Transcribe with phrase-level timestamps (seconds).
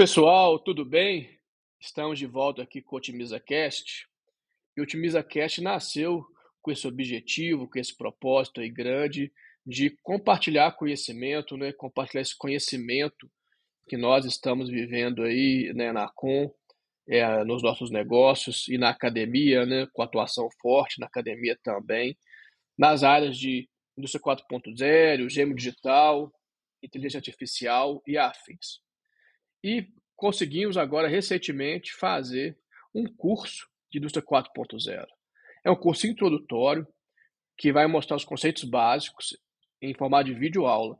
[0.00, 1.38] Pessoal, tudo bem?
[1.78, 4.08] Estamos de volta aqui com o Otimiza Cast.
[4.74, 6.24] E o Otimiza Cast nasceu
[6.62, 9.30] com esse objetivo, com esse propósito aí grande
[9.66, 11.70] de compartilhar conhecimento, né?
[11.74, 13.30] Compartilhar esse conhecimento
[13.90, 16.50] que nós estamos vivendo aí, né, na Com,
[17.06, 22.16] é, nos nossos negócios e na academia, né, com atuação forte na academia também,
[22.78, 26.32] nas áreas de indústria 4.0, gêmeo digital,
[26.82, 28.80] inteligência artificial e afins.
[29.62, 32.58] E conseguimos agora recentemente fazer
[32.94, 35.06] um curso de indústria 4.0.
[35.64, 36.86] É um curso introdutório
[37.56, 39.36] que vai mostrar os conceitos básicos
[39.82, 40.98] em formato de vídeo aula.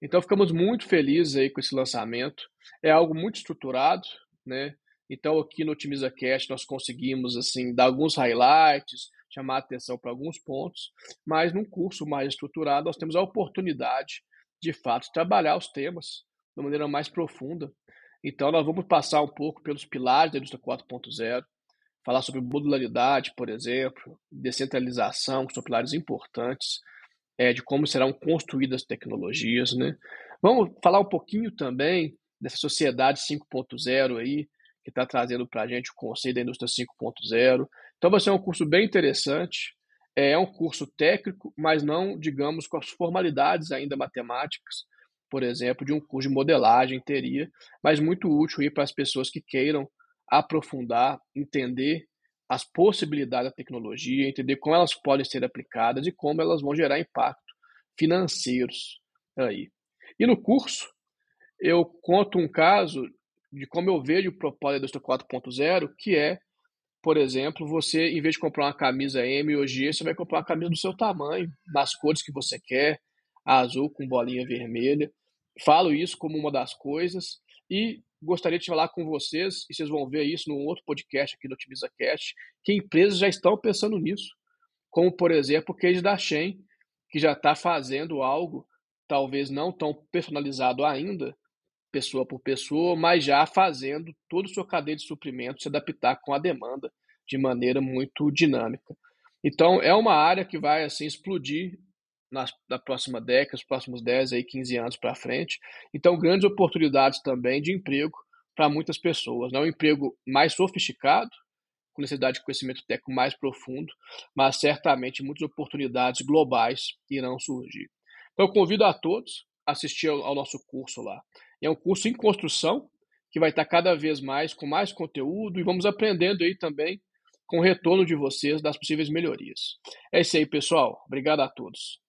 [0.00, 2.42] Então ficamos muito felizes aí com esse lançamento.
[2.82, 4.02] É algo muito estruturado,
[4.44, 4.74] né?
[5.08, 10.38] Então aqui no Otimiza Cast nós conseguimos assim dar alguns highlights, chamar atenção para alguns
[10.38, 10.90] pontos,
[11.24, 14.22] mas num curso mais estruturado nós temos a oportunidade
[14.60, 16.24] de fato trabalhar os temas
[16.56, 17.72] de maneira mais profunda
[18.24, 21.44] então, nós vamos passar um pouco pelos pilares da indústria 4.0,
[22.04, 26.80] falar sobre modularidade, por exemplo, descentralização, que são pilares importantes,
[27.36, 29.72] é, de como serão construídas as tecnologias.
[29.72, 29.96] Né?
[30.40, 34.48] Vamos falar um pouquinho também dessa sociedade 5.0 aí,
[34.84, 37.66] que está trazendo para a gente o conceito da indústria 5.0.
[37.96, 39.74] Então, vai ser um curso bem interessante.
[40.14, 44.84] É um curso técnico, mas não, digamos, com as formalidades ainda matemáticas
[45.32, 47.50] por exemplo, de um curso de modelagem teria,
[47.82, 49.88] mas muito útil para as pessoas que queiram
[50.30, 52.04] aprofundar, entender
[52.46, 57.00] as possibilidades da tecnologia, entender como elas podem ser aplicadas e como elas vão gerar
[57.00, 57.40] impacto
[57.98, 59.00] financeiros
[59.38, 59.70] aí.
[60.20, 60.86] E no curso
[61.58, 63.02] eu conto um caso
[63.50, 66.38] de como eu vejo o propósito indústria 4.0, que é,
[67.02, 70.44] por exemplo, você, em vez de comprar uma camisa M G, você vai comprar uma
[70.44, 73.00] camisa do seu tamanho, nas cores que você quer,
[73.46, 75.10] azul com bolinha vermelha.
[75.60, 80.08] Falo isso como uma das coisas e gostaria de falar com vocês, e vocês vão
[80.08, 84.34] ver isso num outro podcast aqui do Otimiza Cast, que empresas já estão pensando nisso.
[84.90, 86.58] Como, por exemplo, o case da Shen,
[87.10, 88.66] que já está fazendo algo,
[89.08, 91.36] talvez não tão personalizado ainda,
[91.90, 96.32] pessoa por pessoa, mas já fazendo todo o seu cadeia de suprimentos se adaptar com
[96.32, 96.90] a demanda
[97.26, 98.96] de maneira muito dinâmica.
[99.44, 101.78] Então, é uma área que vai assim explodir
[102.32, 105.60] na, na próxima década, os próximos 10, aí, 15 anos para frente.
[105.94, 108.16] Então, grandes oportunidades também de emprego
[108.56, 109.52] para muitas pessoas.
[109.52, 111.30] Não é um emprego mais sofisticado,
[111.92, 113.92] com necessidade de conhecimento técnico mais profundo,
[114.34, 117.90] mas certamente muitas oportunidades globais irão surgir.
[118.32, 121.20] Então, eu convido a todos a assistir ao, ao nosso curso lá.
[121.60, 122.88] É um curso em construção,
[123.30, 127.00] que vai estar cada vez mais com mais conteúdo e vamos aprendendo aí também
[127.46, 129.78] com o retorno de vocês das possíveis melhorias.
[130.12, 131.02] É isso aí, pessoal.
[131.06, 132.00] Obrigado a todos.